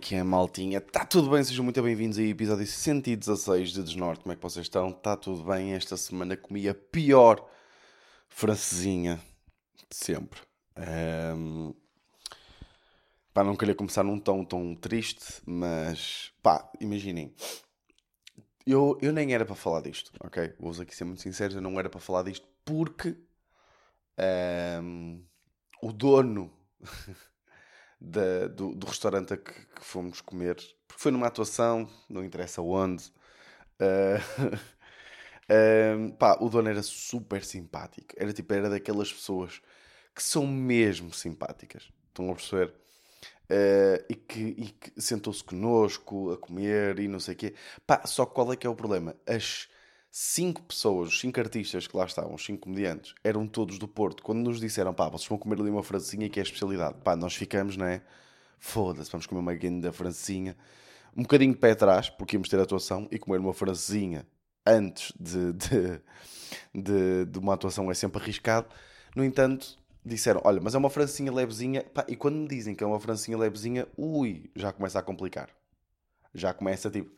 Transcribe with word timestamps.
Que 0.00 0.14
é, 0.14 0.22
maltinha? 0.22 0.78
Está 0.78 1.04
tudo 1.04 1.28
bem? 1.28 1.44
Sejam 1.44 1.62
muito 1.62 1.82
bem-vindos 1.82 2.16
aí, 2.16 2.30
episódio 2.30 2.66
116 2.66 3.70
de 3.70 3.82
Desnorte. 3.82 4.22
Como 4.22 4.32
é 4.32 4.36
que 4.36 4.42
vocês 4.42 4.64
estão? 4.64 4.88
Está 4.88 5.14
tudo 5.14 5.44
bem? 5.44 5.74
Esta 5.74 5.94
semana 5.96 6.38
comi 6.38 6.66
a 6.68 6.74
pior 6.74 7.46
francesinha 8.26 9.20
de 9.90 9.96
sempre. 9.96 10.40
Um... 11.36 11.74
Pá, 13.34 13.44
não 13.44 13.54
queria 13.54 13.74
começar 13.74 14.02
num 14.02 14.18
tom 14.18 14.42
tão 14.42 14.74
triste, 14.74 15.42
mas 15.44 16.32
pá, 16.42 16.70
imaginem. 16.80 17.34
Eu, 18.66 18.98
eu 19.02 19.12
nem 19.12 19.34
era 19.34 19.44
para 19.44 19.54
falar 19.54 19.82
disto, 19.82 20.12
ok? 20.24 20.54
Vou 20.58 20.72
aqui 20.80 20.96
ser 20.96 21.04
muito 21.04 21.20
sincero, 21.20 21.54
eu 21.54 21.60
não 21.60 21.78
era 21.78 21.90
para 21.90 22.00
falar 22.00 22.22
disto 22.22 22.48
porque 22.64 23.16
um... 24.82 25.22
o 25.82 25.92
dono 25.92 26.50
da, 28.00 28.48
do, 28.48 28.74
do, 28.74 28.86
restaurante 28.86 29.34
a 29.34 29.36
que, 29.36 29.52
que, 29.52 29.84
fomos 29.84 30.20
comer, 30.20 30.56
porque 30.88 31.02
foi 31.02 31.12
numa 31.12 31.26
atuação, 31.26 31.88
não 32.08 32.24
interessa 32.24 32.62
onde. 32.62 33.12
Uh, 33.78 34.48
uh, 35.50 36.12
pá, 36.18 36.38
o 36.40 36.48
dono 36.48 36.68
era 36.68 36.82
super 36.82 37.44
simpático. 37.44 38.14
Era 38.16 38.32
tipo, 38.32 38.52
era 38.54 38.70
daquelas 38.70 39.12
pessoas 39.12 39.60
que 40.14 40.22
são 40.22 40.46
mesmo 40.46 41.12
simpáticas. 41.12 41.90
Estão 42.08 42.30
a 42.30 42.34
perceber? 42.34 42.74
Uh, 43.50 44.04
e 44.08 44.14
que, 44.14 44.72
que 44.72 45.00
sentou-se 45.00 45.42
connosco 45.42 46.32
a 46.32 46.38
comer 46.38 47.00
e 47.00 47.08
não 47.08 47.20
sei 47.20 47.34
o 47.34 47.36
quê. 47.36 47.54
Pá, 47.86 48.06
só 48.06 48.24
qual 48.24 48.52
é 48.52 48.56
que 48.56 48.66
é 48.66 48.70
o 48.70 48.76
problema? 48.76 49.16
As 49.26 49.68
cinco 50.10 50.62
pessoas, 50.62 51.18
cinco 51.18 51.38
artistas 51.38 51.86
que 51.86 51.96
lá 51.96 52.04
estavam, 52.04 52.36
cinco 52.36 52.62
comediantes, 52.62 53.14
eram 53.22 53.46
todos 53.46 53.78
do 53.78 53.86
Porto. 53.86 54.22
Quando 54.22 54.40
nos 54.40 54.58
disseram, 54.60 54.92
pá, 54.92 55.08
vocês 55.08 55.28
vão 55.28 55.38
comer 55.38 55.60
ali 55.60 55.70
uma 55.70 55.82
francesinha 55.82 56.28
que 56.28 56.40
é 56.40 56.42
a 56.42 56.44
especialidade, 56.44 56.98
pá, 57.04 57.14
nós 57.14 57.34
ficamos, 57.34 57.76
não 57.76 57.86
é? 57.86 58.02
Foda-se, 58.58 59.10
vamos 59.10 59.26
comer 59.26 59.40
uma 59.40 59.80
da 59.80 59.92
francesinha. 59.92 60.56
Um 61.16 61.22
bocadinho 61.22 61.52
de 61.52 61.58
pé 61.58 61.72
atrás, 61.72 62.10
porque 62.10 62.36
íamos 62.36 62.48
ter 62.48 62.58
atuação, 62.60 63.08
e 63.10 63.18
comer 63.18 63.38
uma 63.38 63.54
francesinha 63.54 64.26
antes 64.66 65.12
de, 65.18 65.52
de, 65.52 66.00
de, 66.74 67.24
de 67.26 67.38
uma 67.38 67.54
atuação 67.54 67.90
é 67.90 67.94
sempre 67.94 68.20
arriscado. 68.20 68.68
No 69.14 69.24
entanto, 69.24 69.78
disseram, 70.04 70.40
olha, 70.44 70.60
mas 70.60 70.74
é 70.74 70.78
uma 70.78 70.90
francesinha 70.90 71.32
levezinha, 71.32 71.82
pá, 71.84 72.04
e 72.08 72.16
quando 72.16 72.36
me 72.36 72.48
dizem 72.48 72.74
que 72.74 72.84
é 72.84 72.86
uma 72.86 73.00
francesinha 73.00 73.38
levezinha, 73.38 73.86
ui, 73.96 74.50
já 74.54 74.72
começa 74.72 74.98
a 74.98 75.02
complicar. 75.02 75.50
Já 76.34 76.52
começa 76.52 76.90
tipo 76.90 77.10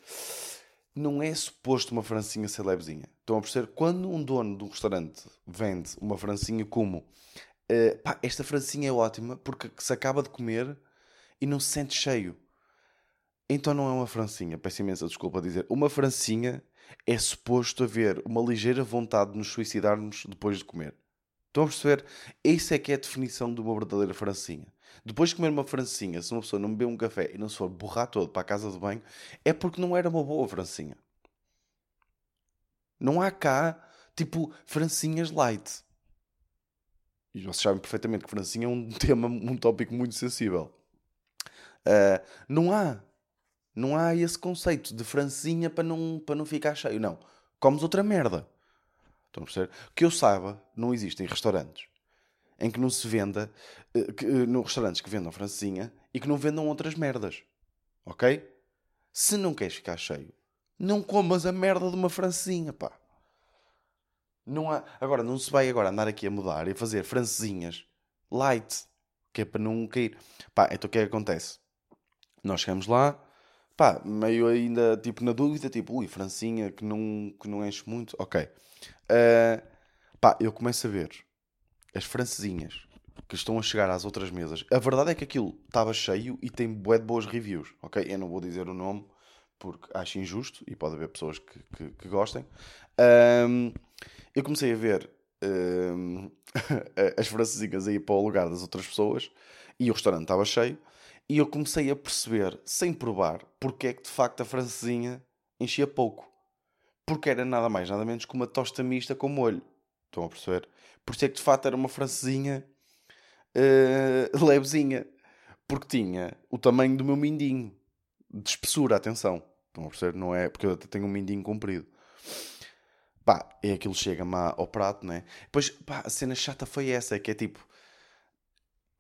não 0.95 1.23
é 1.23 1.35
suposto 1.35 1.93
uma 1.93 2.03
francinha 2.03 2.49
ser 2.49 2.63
levezinha. 2.63 3.09
Estão 3.21 3.39
a 3.39 3.41
perceber? 3.41 3.69
Quando 3.69 4.11
um 4.11 4.23
dono 4.23 4.57
de 4.57 4.65
um 4.65 4.69
restaurante 4.69 5.23
vende 5.47 5.91
uma 6.01 6.19
francinha 6.19 6.65
como 6.65 6.99
uh, 6.99 7.99
pá, 8.03 8.19
esta 8.23 8.45
francinha 8.45 8.89
é 8.89 8.93
ótima 8.93 9.37
porque 9.37 9.71
se 9.79 9.93
acaba 9.93 10.23
de 10.23 10.29
comer 10.29 10.77
e 11.41 11.47
não 11.47 11.59
se 11.59 11.69
sente 11.69 11.95
cheio. 11.95 12.37
Então 13.49 13.75
não 13.75 13.89
é 13.89 13.93
uma 13.93 14.07
francinha, 14.07 14.57
peço 14.57 14.83
imensa 14.83 15.07
desculpa 15.07 15.39
a 15.39 15.43
dizer. 15.43 15.67
Uma 15.69 15.91
francinha 15.91 16.63
é 17.07 17.19
suposto 17.19 17.85
haver 17.85 18.23
uma 18.25 18.41
ligeira 18.41 18.83
vontade 18.83 19.33
de 19.33 19.39
nos 19.39 19.49
suicidarmos 19.49 20.25
depois 20.29 20.59
de 20.59 20.65
comer. 20.65 20.95
Estão 21.49 21.65
a 21.65 21.67
perceber? 21.67 22.05
Isso 22.43 22.73
é 22.73 22.79
que 22.79 22.93
é 22.93 22.95
a 22.95 22.99
definição 22.99 23.53
de 23.53 23.61
uma 23.61 23.75
verdadeira 23.75 24.15
francinha. 24.15 24.73
Depois 25.05 25.31
de 25.31 25.37
comer 25.37 25.49
uma 25.49 25.65
francinha, 25.65 26.23
se 26.23 26.33
uma 26.33 26.41
pessoa 26.41 26.61
não 26.61 26.71
beber 26.71 26.87
um 26.87 26.97
café 26.97 27.31
e 27.35 27.39
não 27.39 27.49
se 27.49 27.57
for 27.57 27.69
borrar 27.69 28.07
todo 28.07 28.29
para 28.29 28.43
a 28.43 28.45
casa 28.45 28.71
de 28.71 28.79
banho, 28.79 29.03
é 29.45 29.53
porque 29.53 29.81
não 29.81 29.97
era 29.97 30.09
uma 30.09 30.23
boa 30.23 30.47
francinha. 30.49 30.97
Não 32.99 33.21
há 33.21 33.31
cá, 33.31 33.83
tipo, 34.15 34.53
francinhas 34.65 35.31
light. 35.31 35.83
E 37.35 37.41
vocês 37.43 37.57
sabem 37.57 37.81
perfeitamente 37.81 38.25
que 38.25 38.31
francinha 38.31 38.67
é 38.67 38.69
um 38.69 38.91
tema, 38.93 39.27
um 39.27 39.57
tópico 39.57 39.93
muito 39.93 40.15
sensível. 40.15 40.73
Uh, 41.87 42.25
não 42.49 42.73
há. 42.73 43.01
Não 43.75 43.97
há 43.97 44.15
esse 44.15 44.39
conceito 44.39 44.95
de 44.95 45.03
francinha 45.03 45.71
para 45.71 45.83
não, 45.83 46.23
para 46.25 46.35
não 46.35 46.45
ficar 46.45 46.75
cheio. 46.75 47.01
Não. 47.01 47.19
Comes 47.59 47.83
outra 47.83 48.03
merda. 48.03 48.47
Estão 49.27 49.43
a 49.43 49.47
perceber? 49.47 49.71
Que 49.97 50.05
eu 50.05 50.11
saiba, 50.11 50.63
não 50.77 50.93
existem 50.93 51.27
restaurantes 51.27 51.92
em 52.63 52.71
que 52.71 52.81
não 52.81 52.89
se 52.89 53.07
venda, 53.09 53.53
uh, 53.95 54.13
que, 54.15 54.25
uh, 54.25 54.47
no 54.47 54.63
restaurantes 54.63 55.01
que 55.01 55.11
vendam 55.11 55.33
francesinha 55.33 55.93
e 56.15 56.21
que 56.21 56.29
não 56.29 56.37
vendam 56.37 56.69
outras 56.69 56.95
merdas. 56.95 57.43
Ok? 58.07 58.49
Se 59.13 59.37
não 59.37 59.53
queres 59.53 59.75
ficar 59.75 59.97
cheio, 59.97 60.33
não 60.79 61.03
comas 61.03 61.45
a 61.45 61.53
merda 61.53 61.91
de 61.91 61.97
uma 61.97 62.09
francesinha, 62.09 62.73
pá. 62.73 62.93
Não 64.47 64.71
há... 64.71 64.85
Agora, 65.01 65.23
não 65.23 65.39
se 65.39 65.51
vai 65.51 65.69
agora 65.69 65.91
andar 65.91 66.09
aqui 66.09 66.27
a 66.27 66.31
mudar 66.31 66.69
e 66.69 66.75
fazer 66.75 67.03
francesinhas 67.03 67.85
light, 68.31 68.85
que 69.33 69.43
é 69.43 69.45
para 69.45 69.61
não 69.61 69.87
cair. 69.87 70.17
Pá, 70.55 70.69
então 70.73 70.89
o 70.89 70.91
que 70.91 70.99
é 70.99 71.03
que 71.03 71.09
acontece? 71.09 71.59
Nós 72.43 72.61
chegamos 72.61 72.87
lá, 72.87 73.21
pá, 73.77 74.01
meio 74.05 74.47
ainda 74.47 74.97
tipo 74.97 75.25
na 75.25 75.33
dúvida, 75.33 75.69
tipo, 75.69 75.95
ui, 75.95 76.09
francinha 76.09 76.71
que 76.71 76.85
não, 76.85 77.35
que 77.41 77.49
não 77.49 77.67
enche 77.67 77.83
muito, 77.89 78.17
ok. 78.19 78.43
Uh, 78.43 79.63
pá, 80.21 80.37
eu 80.41 80.53
começo 80.53 80.87
a 80.87 80.91
ver 80.91 81.11
as 81.95 82.05
francesinhas 82.05 82.87
que 83.29 83.35
estão 83.35 83.59
a 83.59 83.63
chegar 83.63 83.91
às 83.91 84.05
outras 84.05 84.31
mesas, 84.31 84.65
a 84.71 84.79
verdade 84.79 85.11
é 85.11 85.15
que 85.15 85.25
aquilo 85.25 85.59
estava 85.67 85.93
cheio 85.93 86.39
e 86.43 86.51
tem 86.51 86.73
bué 86.73 86.99
de 86.99 87.05
boas 87.05 87.27
reviews, 87.27 87.75
ok? 87.83 88.05
Eu 88.07 88.19
não 88.19 88.29
vou 88.29 88.41
dizer 88.41 88.69
o 88.69 88.75
nome 88.75 89.05
porque 89.59 89.89
acho 89.95 90.19
injusto 90.19 90.65
e 90.67 90.75
pode 90.75 90.97
haver 90.97 91.09
pessoas 91.09 91.39
que, 91.39 91.59
que, 91.77 91.91
que 91.91 92.09
gostem. 92.09 92.45
Um, 93.49 93.73
eu 94.35 94.43
comecei 94.43 94.73
a 94.73 94.77
ver 94.77 95.09
um, 95.43 96.31
as 97.17 97.29
francesinhas 97.29 97.87
aí 97.87 98.01
para 98.01 98.15
o 98.15 98.25
lugar 98.25 98.49
das 98.49 98.63
outras 98.63 98.87
pessoas 98.87 99.31
e 99.79 99.91
o 99.91 99.95
restaurante 99.95 100.23
estava 100.23 100.45
cheio 100.45 100.77
e 101.29 101.39
eu 101.39 101.47
comecei 101.47 101.91
a 101.91 101.97
perceber, 101.97 102.61
sem 102.65 102.93
provar, 102.93 103.45
porque 103.61 103.87
é 103.89 103.93
que 103.93 104.03
de 104.03 104.11
facto 104.11 104.41
a 104.43 104.45
francesinha 104.45 105.23
enchia 105.59 105.87
pouco. 105.87 106.31
Porque 107.07 107.31
era 107.31 107.45
nada 107.45 107.69
mais, 107.69 107.89
nada 107.89 108.05
menos 108.05 108.25
que 108.25 108.35
uma 108.35 108.47
tosta 108.47 108.83
mista 108.83 109.15
com 109.15 109.29
molho. 109.29 109.63
Estão 110.07 110.25
a 110.25 110.29
perceber? 110.29 110.69
Por 111.05 111.15
é 111.17 111.29
que 111.29 111.37
de 111.37 111.43
facto 111.43 111.67
era 111.67 111.77
uma 111.77 111.89
francesinha 111.89 112.65
uh, 113.57 114.37
levezinha. 114.45 115.07
Porque 115.67 115.87
tinha 115.87 116.37
o 116.51 116.59
tamanho 116.59 116.97
do 116.97 117.05
meu 117.05 117.17
mindinho. 117.17 117.75
De 118.31 118.51
espessura, 118.51 118.97
atenção. 118.97 119.43
Não 120.15 120.35
é 120.35 120.49
porque 120.49 120.67
eu 120.67 120.77
tenho 120.77 121.05
um 121.05 121.09
mindinho 121.09 121.43
comprido. 121.43 121.87
Pá, 123.25 123.49
é 123.63 123.73
aquilo 123.73 123.95
chega-me 123.95 124.35
ao 124.35 124.67
prato, 124.67 125.07
né? 125.07 125.25
Depois, 125.45 125.71
pá, 125.71 126.03
a 126.05 126.11
cena 126.11 126.35
chata 126.35 126.67
foi 126.67 126.91
essa, 126.91 127.19
que 127.19 127.31
é 127.31 127.35
tipo... 127.35 127.67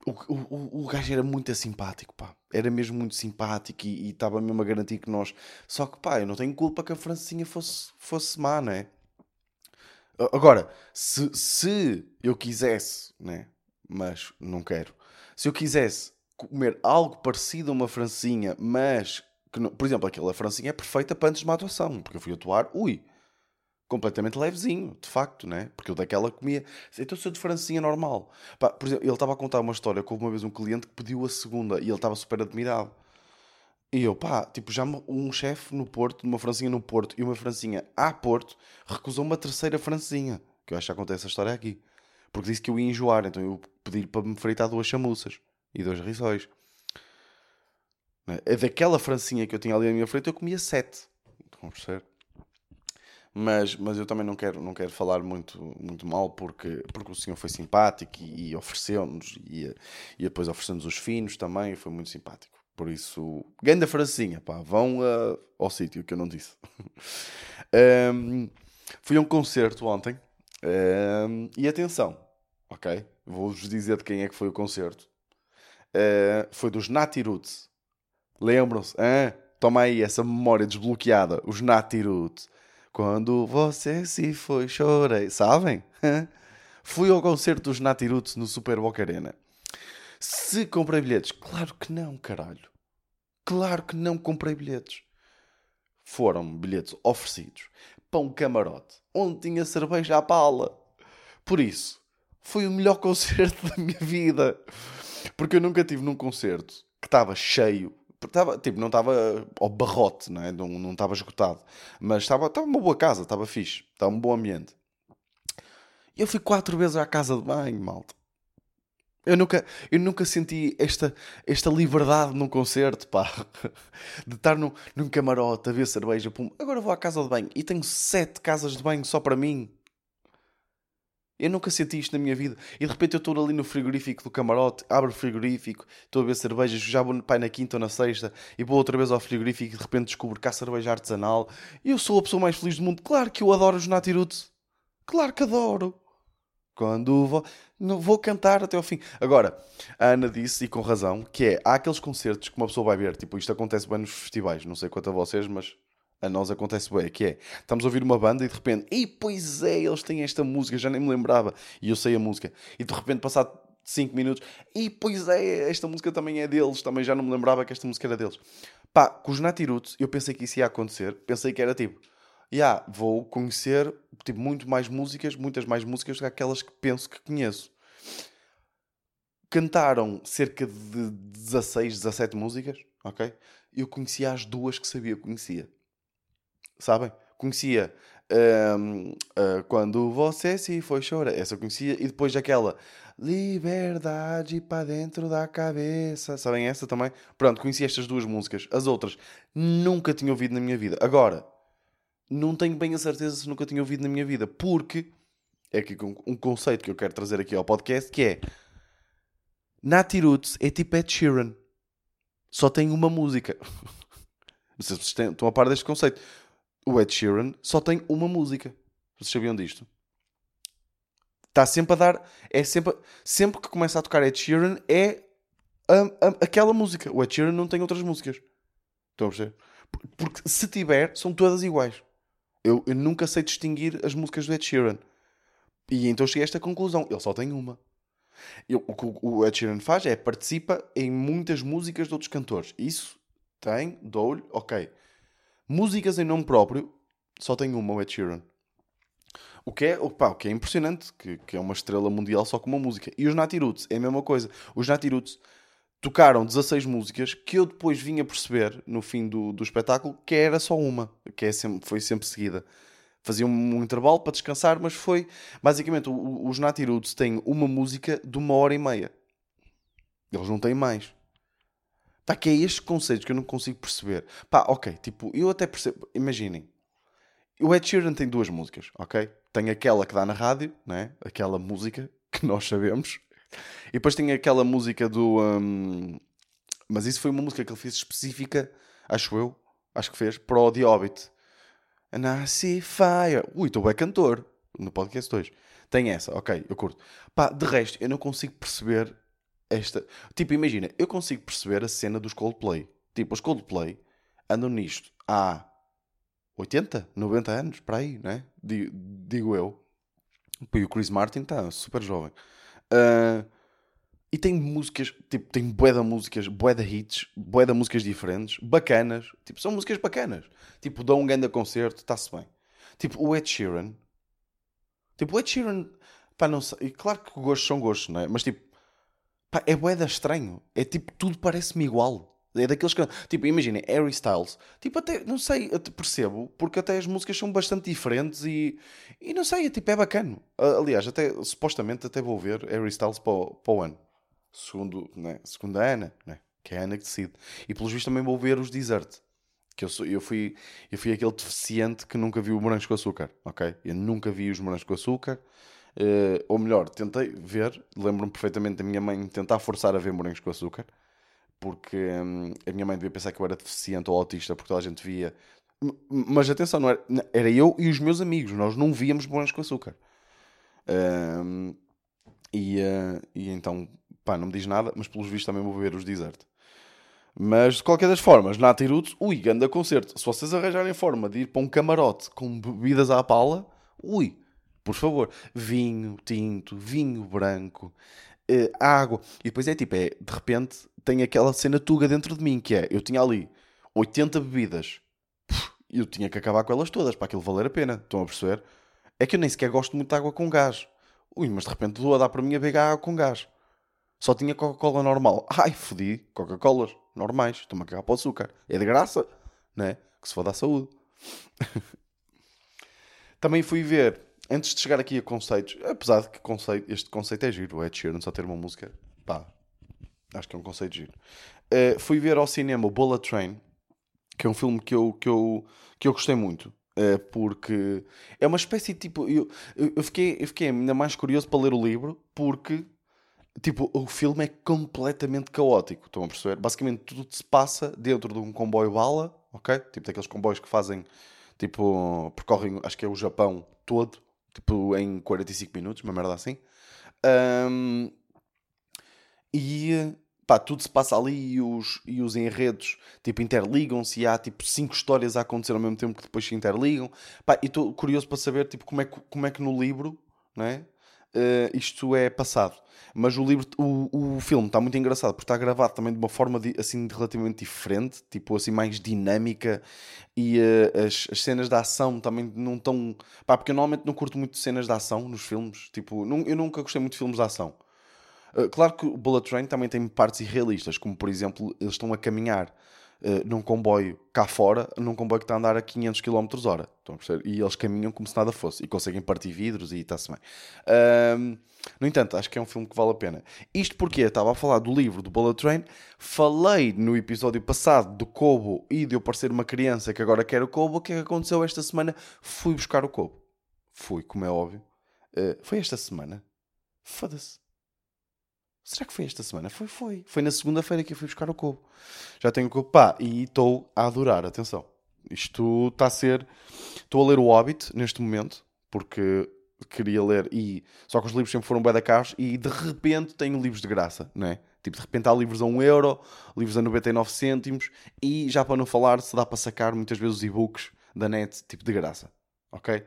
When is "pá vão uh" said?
64.41-65.39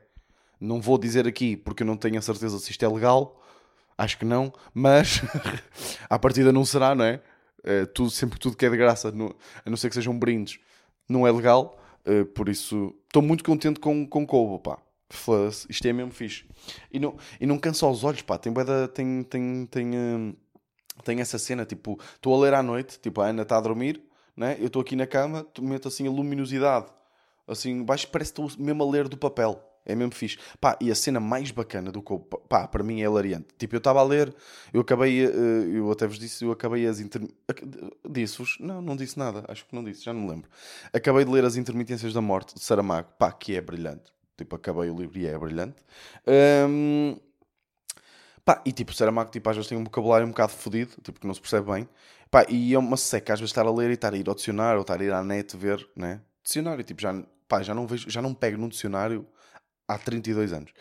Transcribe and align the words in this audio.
Não 0.59 0.79
vou 0.79 0.97
dizer 0.97 1.27
aqui 1.27 1.57
porque 1.57 1.83
eu 1.83 1.87
não 1.87 1.97
tenho 1.97 2.17
a 2.17 2.21
certeza 2.21 2.57
se 2.59 2.71
isto 2.71 2.85
é 2.85 2.87
legal, 2.87 3.41
Acho 3.97 4.17
que 4.17 4.25
não, 4.25 4.51
mas 4.73 5.21
à 6.09 6.19
partida 6.19 6.51
não 6.51 6.65
será, 6.65 6.93
não 6.93 7.05
é? 7.05 7.21
é 7.63 7.85
tudo, 7.85 8.09
sempre 8.09 8.37
tudo 8.39 8.57
que 8.57 8.65
é 8.65 8.69
de 8.69 8.77
graça, 8.77 9.11
no, 9.11 9.35
a 9.65 9.69
não 9.69 9.77
ser 9.77 9.89
que 9.89 9.95
sejam 9.95 10.17
brindes, 10.17 10.59
não 11.07 11.25
é 11.25 11.31
legal. 11.31 11.79
Uh, 12.05 12.25
por 12.25 12.49
isso, 12.49 12.93
estou 13.05 13.21
muito 13.21 13.43
contente 13.43 13.79
com, 13.79 14.05
com 14.05 14.27
Kobo, 14.27 14.59
pá. 14.59 14.77
Isto 15.69 15.87
é 15.87 15.93
mesmo 15.93 16.11
fixe. 16.11 16.45
E 16.91 16.99
não, 16.99 17.15
e 17.39 17.45
não 17.45 17.57
cansa 17.57 17.87
os 17.87 18.03
olhos, 18.03 18.21
pá. 18.21 18.37
Tem, 18.37 18.53
tem, 18.93 19.23
tem, 19.23 19.65
tem, 19.65 19.89
uh, 19.95 20.35
tem 21.03 21.21
essa 21.21 21.39
cena, 21.39 21.65
tipo, 21.65 21.99
estou 22.15 22.35
a 22.35 22.43
ler 22.43 22.53
à 22.53 22.61
noite, 22.61 22.99
tipo, 22.99 23.21
a 23.21 23.27
Ana 23.27 23.43
está 23.43 23.57
a 23.57 23.61
dormir, 23.61 24.01
né? 24.35 24.57
eu 24.59 24.67
estou 24.67 24.81
aqui 24.81 24.95
na 24.95 25.07
cama, 25.07 25.45
meto 25.59 25.87
assim 25.87 26.07
a 26.07 26.11
luminosidade, 26.11 26.87
assim, 27.47 27.83
baixo, 27.83 28.07
parece 28.09 28.33
que 28.33 28.41
estou 28.41 28.63
mesmo 28.63 28.83
a 28.83 28.91
ler 28.91 29.07
do 29.07 29.17
papel. 29.17 29.61
É 29.85 29.93
mesmo 29.93 30.13
fixe. 30.13 30.37
Pá, 30.59 30.77
e 30.81 30.89
a 30.89 30.95
cena 30.95 31.19
mais 31.19 31.51
bacana 31.51 31.91
do 31.91 32.01
que 32.01 32.17
pá, 32.49 32.67
para 32.67 32.83
mim 32.83 33.01
é 33.01 33.05
hilariante. 33.05 33.47
Tipo, 33.57 33.75
eu 33.75 33.77
estava 33.77 33.99
a 33.99 34.03
ler, 34.03 34.33
eu 34.73 34.81
acabei, 34.81 35.25
eh, 35.25 35.29
eu 35.73 35.91
até 35.91 36.07
vos 36.07 36.17
disse, 36.17 36.43
eu 36.43 36.51
acabei 36.51 36.87
as 36.87 36.99
inter... 36.99 37.21
Disse-vos? 38.09 38.57
Não, 38.59 38.81
não 38.81 38.95
disse 38.95 39.17
nada, 39.19 39.45
acho 39.47 39.65
que 39.65 39.75
não 39.75 39.83
disse, 39.83 40.03
já 40.03 40.11
não 40.11 40.21
me 40.21 40.29
lembro. 40.29 40.49
Acabei 40.91 41.23
de 41.23 41.31
ler 41.31 41.45
As 41.45 41.55
Intermitências 41.55 42.13
da 42.13 42.21
Morte 42.21 42.55
de 42.55 42.61
Saramago, 42.61 43.09
pá, 43.19 43.31
que 43.31 43.55
é 43.55 43.61
brilhante. 43.61 44.11
Tipo, 44.37 44.55
acabei 44.55 44.89
o 44.89 44.97
livro 44.97 45.17
e 45.17 45.27
é 45.27 45.37
brilhante. 45.37 45.77
Um... 46.67 47.17
Pá, 48.43 48.61
e 48.65 48.71
tipo, 48.71 48.93
Saramago, 48.93 49.31
tipo, 49.31 49.49
às 49.49 49.55
vezes 49.55 49.69
tem 49.69 49.77
um 49.77 49.83
vocabulário 49.83 50.25
um 50.25 50.29
bocado 50.29 50.51
fodido, 50.51 50.91
tipo, 51.01 51.19
que 51.19 51.25
não 51.25 51.33
se 51.33 51.41
percebe 51.41 51.71
bem. 51.71 51.89
Pá, 52.29 52.45
e 52.49 52.73
é 52.73 52.79
uma 52.79 52.97
seca, 52.97 53.33
às 53.33 53.39
vezes, 53.39 53.51
estar 53.51 53.65
a 53.65 53.71
ler 53.71 53.89
e 53.89 53.93
estar 53.93 54.13
a 54.13 54.17
ir 54.17 54.27
ao 54.27 54.35
dicionário, 54.35 54.77
ou 54.77 54.81
estar 54.81 54.99
a 54.99 55.03
ir 55.03 55.11
à 55.11 55.23
net 55.23 55.55
ver, 55.55 55.87
né? 55.95 56.21
Dicionário, 56.43 56.83
tipo, 56.83 57.01
já, 57.01 57.23
pá, 57.47 57.63
já 57.63 57.73
não 57.73 57.87
vejo, 57.87 58.09
já 58.09 58.21
não 58.21 58.33
pego 58.33 58.57
num 58.57 58.67
dicionário 58.67 59.25
há 59.87 59.97
32 59.97 60.53
anos, 60.53 60.71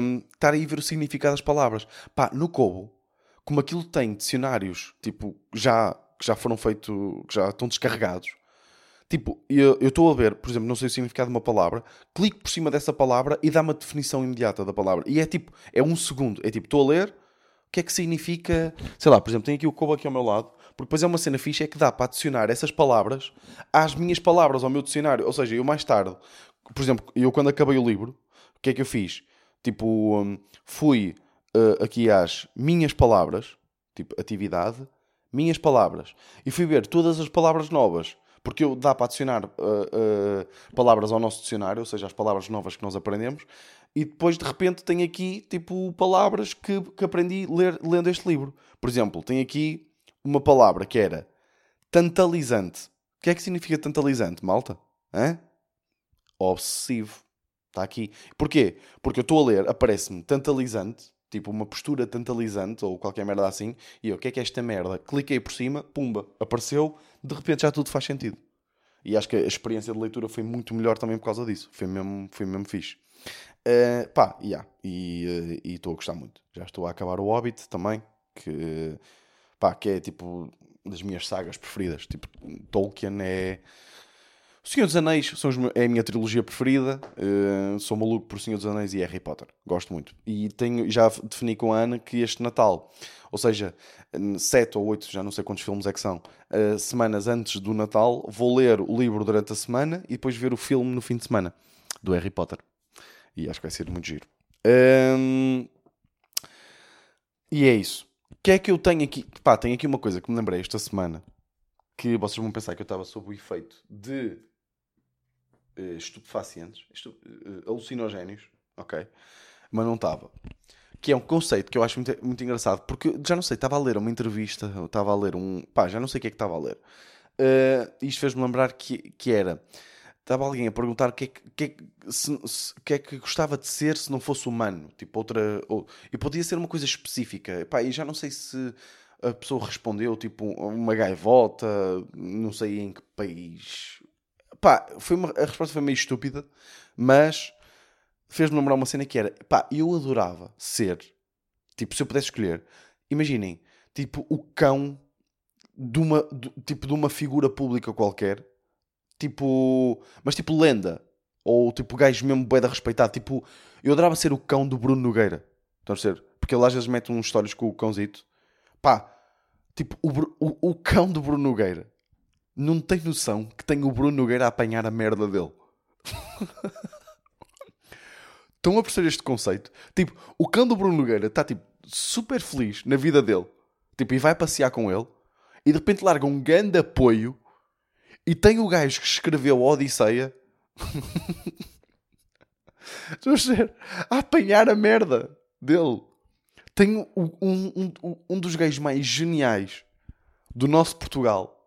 um, 0.00 0.22
estar 0.32 0.54
aí 0.54 0.64
a 0.64 0.66
ver 0.66 0.78
o 0.78 0.82
significado 0.82 1.32
das 1.32 1.40
palavras. 1.40 1.86
Pá, 2.14 2.30
no 2.32 2.48
Kobo, 2.48 2.92
como 3.44 3.60
aquilo 3.60 3.84
tem 3.84 4.14
dicionários, 4.14 4.94
tipo, 5.02 5.36
já, 5.54 5.94
que 6.18 6.26
já 6.26 6.34
foram 6.34 6.56
feitos, 6.56 6.94
que 7.28 7.34
já 7.34 7.48
estão 7.48 7.68
descarregados, 7.68 8.30
tipo, 9.08 9.38
eu 9.48 9.76
estou 9.80 10.10
a 10.10 10.14
ver, 10.14 10.34
por 10.36 10.50
exemplo, 10.50 10.68
não 10.68 10.76
sei 10.76 10.86
o 10.86 10.90
significado 10.90 11.28
de 11.28 11.34
uma 11.34 11.40
palavra, 11.40 11.84
clico 12.14 12.38
por 12.38 12.48
cima 12.48 12.70
dessa 12.70 12.92
palavra 12.92 13.38
e 13.42 13.50
dá-me 13.50 13.70
a 13.70 13.74
definição 13.74 14.24
imediata 14.24 14.64
da 14.64 14.72
palavra. 14.72 15.04
E 15.06 15.20
é 15.20 15.26
tipo, 15.26 15.52
é 15.72 15.82
um 15.82 15.94
segundo, 15.94 16.40
é 16.44 16.50
tipo, 16.50 16.66
estou 16.66 16.82
a 16.82 16.94
ler, 16.94 17.08
o 17.08 17.72
que 17.72 17.80
é 17.80 17.82
que 17.82 17.92
significa, 17.92 18.74
sei 18.98 19.10
lá, 19.10 19.20
por 19.20 19.30
exemplo, 19.30 19.46
tem 19.46 19.54
aqui 19.54 19.66
o 19.66 19.72
Kobo 19.72 19.94
aqui 19.94 20.06
ao 20.06 20.12
meu 20.12 20.22
lado, 20.22 20.50
porque 20.76 20.88
depois 20.88 21.02
é 21.02 21.06
uma 21.06 21.18
cena 21.18 21.38
fixa 21.38 21.64
é 21.64 21.66
que 21.66 21.78
dá 21.78 21.92
para 21.92 22.06
adicionar 22.06 22.50
essas 22.50 22.70
palavras 22.70 23.32
às 23.72 23.94
minhas 23.94 24.18
palavras, 24.18 24.64
ao 24.64 24.70
meu 24.70 24.82
dicionário. 24.82 25.26
Ou 25.26 25.32
seja, 25.32 25.54
eu 25.54 25.64
mais 25.64 25.84
tarde, 25.84 26.16
por 26.74 26.82
exemplo, 26.82 27.06
eu 27.14 27.30
quando 27.30 27.48
acabei 27.48 27.76
o 27.76 27.86
livro, 27.86 28.16
que 28.62 28.70
é 28.70 28.74
que 28.74 28.80
eu 28.80 28.86
fiz? 28.86 29.22
Tipo, 29.62 29.86
um, 30.20 30.38
fui 30.64 31.14
uh, 31.56 31.82
aqui 31.82 32.10
às 32.10 32.46
minhas 32.54 32.92
palavras, 32.92 33.56
tipo, 33.94 34.14
atividade, 34.18 34.86
minhas 35.32 35.58
palavras, 35.58 36.14
e 36.44 36.50
fui 36.50 36.66
ver 36.66 36.86
todas 36.86 37.20
as 37.20 37.28
palavras 37.28 37.70
novas, 37.70 38.16
porque 38.42 38.64
eu 38.64 38.74
dá 38.74 38.94
para 38.94 39.06
adicionar 39.06 39.44
uh, 39.44 39.48
uh, 39.48 40.74
palavras 40.74 41.12
ao 41.12 41.18
nosso 41.18 41.42
dicionário, 41.42 41.80
ou 41.80 41.86
seja, 41.86 42.06
as 42.06 42.12
palavras 42.12 42.48
novas 42.48 42.76
que 42.76 42.82
nós 42.82 42.96
aprendemos, 42.96 43.44
e 43.94 44.04
depois 44.04 44.38
de 44.38 44.44
repente 44.44 44.84
tem 44.84 45.02
aqui, 45.02 45.44
tipo, 45.48 45.92
palavras 45.92 46.54
que, 46.54 46.80
que 46.80 47.04
aprendi 47.04 47.46
ler, 47.46 47.78
lendo 47.82 48.08
este 48.08 48.26
livro. 48.26 48.54
Por 48.80 48.88
exemplo, 48.88 49.22
tem 49.22 49.40
aqui 49.40 49.86
uma 50.24 50.40
palavra 50.40 50.86
que 50.86 50.98
era 50.98 51.28
tantalizante. 51.90 52.86
O 53.18 53.22
que 53.22 53.30
é 53.30 53.34
que 53.34 53.42
significa 53.42 53.78
tantalizante, 53.78 54.44
malta? 54.44 54.78
Hã? 55.12 55.38
obsessivo. 56.50 57.22
Está 57.72 57.82
aqui. 57.82 58.12
Porquê? 58.36 58.76
Porque 59.00 59.20
eu 59.20 59.22
estou 59.22 59.42
a 59.42 59.46
ler, 59.50 59.68
aparece-me 59.68 60.22
tantalizante, 60.22 61.10
tipo 61.30 61.50
uma 61.50 61.64
postura 61.64 62.06
tantalizante 62.06 62.84
ou 62.84 62.98
qualquer 62.98 63.24
merda 63.24 63.48
assim, 63.48 63.74
e 64.02 64.10
eu, 64.10 64.16
o 64.16 64.18
que 64.18 64.28
é 64.28 64.30
que 64.30 64.38
é 64.38 64.42
esta 64.42 64.62
merda? 64.62 64.98
Cliquei 64.98 65.40
por 65.40 65.52
cima, 65.52 65.82
pumba, 65.82 66.26
apareceu, 66.38 66.96
de 67.24 67.34
repente 67.34 67.62
já 67.62 67.72
tudo 67.72 67.88
faz 67.88 68.04
sentido. 68.04 68.36
E 69.02 69.16
acho 69.16 69.26
que 69.26 69.36
a 69.36 69.40
experiência 69.40 69.92
de 69.92 69.98
leitura 69.98 70.28
foi 70.28 70.42
muito 70.42 70.74
melhor 70.74 70.98
também 70.98 71.16
por 71.18 71.24
causa 71.24 71.44
disso. 71.44 71.68
Foi 71.72 71.88
mesmo, 71.88 72.28
foi 72.30 72.46
mesmo 72.46 72.68
fixe. 72.68 72.96
Uh, 73.66 74.08
pá, 74.10 74.38
yeah, 74.42 74.68
e 74.84 75.60
uh, 75.64 75.68
estou 75.68 75.92
a 75.92 75.96
gostar 75.96 76.14
muito. 76.14 76.42
Já 76.52 76.64
estou 76.64 76.86
a 76.86 76.90
acabar 76.90 77.18
o 77.18 77.24
Hobbit 77.24 77.68
também, 77.68 78.02
que, 78.34 78.98
pá, 79.58 79.74
que 79.74 79.88
é 79.88 80.00
tipo 80.00 80.50
das 80.84 81.02
minhas 81.02 81.26
sagas 81.26 81.56
preferidas. 81.56 82.06
Tipo, 82.06 82.28
Tolkien 82.70 83.18
é 83.22 83.60
O 84.64 84.68
Senhor 84.68 84.86
dos 84.86 84.94
Anéis 84.94 85.26
são 85.36 85.50
os 85.50 85.56
é 85.74 85.86
a 85.86 85.88
minha 85.88 86.04
trilogia 86.04 86.42
preferida. 86.42 87.00
Uh, 87.16 87.80
sou 87.80 87.96
maluco 87.96 88.26
por 88.26 88.40
Senhor 88.40 88.56
dos 88.56 88.66
Anéis 88.66 88.94
e 88.94 88.98
Harry 88.98 89.18
Potter. 89.18 89.48
Gosto 89.66 89.92
muito. 89.92 90.14
E 90.24 90.50
tenho, 90.50 90.88
já 90.88 91.08
defini 91.08 91.56
com 91.56 91.72
a 91.72 91.78
Ana 91.78 91.98
que 91.98 92.18
este 92.18 92.40
Natal, 92.40 92.92
ou 93.32 93.38
seja, 93.38 93.74
sete 94.38 94.78
ou 94.78 94.86
oito, 94.86 95.10
já 95.10 95.20
não 95.20 95.32
sei 95.32 95.42
quantos 95.42 95.64
filmes 95.64 95.84
é 95.84 95.92
que 95.92 95.98
são, 95.98 96.22
uh, 96.52 96.78
semanas 96.78 97.26
antes 97.26 97.60
do 97.60 97.74
Natal, 97.74 98.24
vou 98.28 98.56
ler 98.56 98.80
o 98.80 98.96
livro 98.96 99.24
durante 99.24 99.52
a 99.52 99.56
semana 99.56 100.04
e 100.08 100.12
depois 100.12 100.36
ver 100.36 100.52
o 100.52 100.56
filme 100.56 100.94
no 100.94 101.00
fim 101.00 101.16
de 101.16 101.24
semana 101.24 101.52
do 102.00 102.12
Harry 102.12 102.30
Potter. 102.30 102.58
E 103.36 103.48
acho 103.48 103.58
que 103.60 103.66
vai 103.66 103.70
ser 103.72 103.90
muito 103.90 104.06
giro. 104.06 104.28
Um, 104.64 105.66
e 107.50 107.64
é 107.64 107.74
isso. 107.74 108.06
O 108.30 108.36
que 108.40 108.52
é 108.52 108.58
que 108.60 108.70
eu 108.70 108.78
tenho 108.78 109.02
aqui? 109.02 109.26
Pá, 109.42 109.56
tenho 109.56 109.74
aqui 109.74 109.88
uma 109.88 109.98
coisa 109.98 110.20
que 110.20 110.30
me 110.30 110.36
lembrei 110.36 110.60
esta 110.60 110.78
semana 110.78 111.22
que 111.96 112.16
vocês 112.16 112.36
vão 112.36 112.50
pensar 112.50 112.74
que 112.76 112.82
eu 112.82 112.84
estava 112.84 113.04
sob 113.04 113.28
o 113.28 113.32
efeito 113.32 113.76
de 113.90 114.38
estupefacientes, 115.76 116.84
estu- 116.94 117.16
eh, 117.24 117.68
alucinogénios, 117.68 118.42
ok? 118.76 119.06
Mas 119.70 119.86
não 119.86 119.94
estava. 119.94 120.30
Que 121.00 121.12
é 121.12 121.16
um 121.16 121.20
conceito 121.20 121.70
que 121.70 121.76
eu 121.78 121.82
acho 121.82 121.98
muito, 121.98 122.24
muito 122.24 122.44
engraçado, 122.44 122.82
porque 122.82 123.12
já 123.26 123.34
não 123.34 123.42
sei, 123.42 123.56
estava 123.56 123.76
a 123.76 123.78
ler 123.78 123.96
uma 123.96 124.10
entrevista, 124.10 124.72
estava 124.84 125.10
a 125.12 125.16
ler 125.16 125.34
um. 125.34 125.62
pá, 125.74 125.88
já 125.88 125.98
não 125.98 126.06
sei 126.08 126.18
o 126.18 126.22
que 126.22 126.28
é 126.28 126.30
que 126.30 126.34
estava 126.36 126.54
a 126.54 126.58
ler. 126.58 126.78
Eh, 127.38 127.92
isto 128.02 128.20
fez-me 128.20 128.42
lembrar 128.42 128.72
que, 128.74 128.98
que 129.18 129.32
era. 129.32 129.62
Estava 130.20 130.44
alguém 130.44 130.68
a 130.68 130.72
perguntar 130.72 131.08
o 131.08 131.12
que 131.12 131.24
é 131.24 131.26
que, 131.28 131.42
que, 131.56 131.64
é 131.64 131.76
que 132.84 132.94
é 132.94 132.98
que 132.98 133.18
gostava 133.18 133.58
de 133.58 133.66
ser 133.66 133.96
se 133.96 134.10
não 134.12 134.20
fosse 134.20 134.48
humano. 134.48 134.90
Tipo, 134.96 135.18
outra. 135.18 135.60
Ou, 135.68 135.86
e 136.12 136.18
podia 136.18 136.44
ser 136.44 136.56
uma 136.56 136.68
coisa 136.68 136.84
específica. 136.84 137.66
Pá, 137.68 137.82
e 137.82 137.90
já 137.90 138.04
não 138.04 138.14
sei 138.14 138.30
se 138.30 138.72
a 139.20 139.32
pessoa 139.34 139.64
respondeu, 139.66 140.16
tipo, 140.16 140.44
uma 140.46 140.94
gaivota, 140.94 141.66
não 142.14 142.52
sei 142.52 142.78
em 142.80 142.92
que 142.92 143.02
país. 143.16 144.00
Pá, 144.62 144.86
foi 145.00 145.16
uma, 145.16 145.30
a 145.36 145.40
resposta 145.40 145.72
foi 145.72 145.82
meio 145.82 145.94
estúpida, 145.94 146.46
mas 146.96 147.52
fez-me 148.28 148.56
lembrar 148.56 148.76
uma 148.76 148.86
cena 148.86 149.04
que 149.04 149.18
era, 149.18 149.34
pá, 149.48 149.68
eu 149.72 149.92
adorava 149.92 150.54
ser, 150.56 150.98
tipo, 151.76 151.96
se 151.96 152.02
eu 152.02 152.06
pudesse 152.06 152.26
escolher, 152.26 152.64
imaginem, 153.10 153.60
tipo, 153.92 154.24
o 154.30 154.38
cão 154.38 155.00
de 155.76 155.98
uma, 156.00 156.28
de- 156.32 156.52
tipo, 156.64 156.86
de 156.86 156.94
uma 156.94 157.10
figura 157.10 157.50
pública 157.50 157.92
qualquer, 157.92 158.46
tipo, 159.18 160.02
mas 160.24 160.36
tipo 160.36 160.58
lenda, 160.58 161.02
ou 161.44 161.72
tipo 161.72 161.96
gajo 161.96 162.26
mesmo 162.26 162.46
bué 162.46 162.60
da 162.60 162.68
respeitado, 162.68 163.12
tipo, 163.12 163.44
eu 163.84 163.92
adorava 163.92 164.16
ser 164.16 164.32
o 164.32 164.38
cão 164.38 164.66
do 164.68 164.78
Bruno 164.78 165.02
Nogueira, 165.02 165.44
estão 165.80 165.94
a 165.94 165.96
perceber? 165.96 166.24
Porque 166.40 166.54
ele 166.54 166.64
às 166.66 166.74
vezes 166.74 166.88
mete 166.88 167.12
uns 167.12 167.28
stories 167.28 167.54
com 167.54 167.68
o 167.68 167.74
cãozito, 167.74 168.24
pá, 168.80 169.12
tipo, 169.76 169.98
o, 170.02 170.10
o, 170.40 170.70
o 170.70 170.74
cão 170.76 171.10
do 171.12 171.20
Bruno 171.20 171.42
Nogueira 171.42 171.91
não 172.56 172.80
tem 172.80 173.00
noção 173.00 173.44
que 173.56 173.64
tem 173.64 173.82
o 173.84 173.90
Bruno 173.90 174.16
Nogueira 174.16 174.44
a 174.44 174.48
apanhar 174.48 174.86
a 174.86 174.90
merda 174.90 175.26
dele. 175.26 175.52
Estão 178.56 178.78
a 178.78 178.82
perceber 178.82 179.08
este 179.08 179.22
conceito? 179.22 179.72
Tipo, 179.94 180.14
o 180.38 180.46
cão 180.46 180.66
do 180.66 180.76
Bruno 180.76 180.96
Nogueira 180.96 181.26
está 181.26 181.42
tipo 181.42 181.62
super 181.84 182.40
feliz 182.40 182.84
na 182.84 182.96
vida 182.96 183.20
dele. 183.20 183.46
Tipo, 183.96 184.14
e 184.14 184.18
vai 184.18 184.34
passear 184.34 184.70
com 184.70 184.90
ele. 184.90 185.06
E 185.66 185.72
de 185.72 185.78
repente 185.78 186.04
larga 186.04 186.26
um 186.26 186.40
grande 186.40 186.78
apoio. 186.78 187.36
E 188.26 188.34
tem 188.34 188.60
o 188.60 188.68
gajo 188.68 189.00
que 189.00 189.06
escreveu 189.06 189.58
a 189.58 189.72
Odisseia. 189.72 190.34
A 194.10 194.18
apanhar 194.18 194.68
a 194.68 194.74
merda 194.74 195.36
dele. 195.60 196.02
Tem 196.74 196.96
um, 196.96 197.30
um, 197.40 197.92
um, 198.02 198.16
um 198.28 198.40
dos 198.40 198.56
gajos 198.56 198.78
mais 198.78 199.04
geniais 199.04 199.84
do 200.54 200.66
nosso 200.66 200.96
Portugal. 200.96 201.61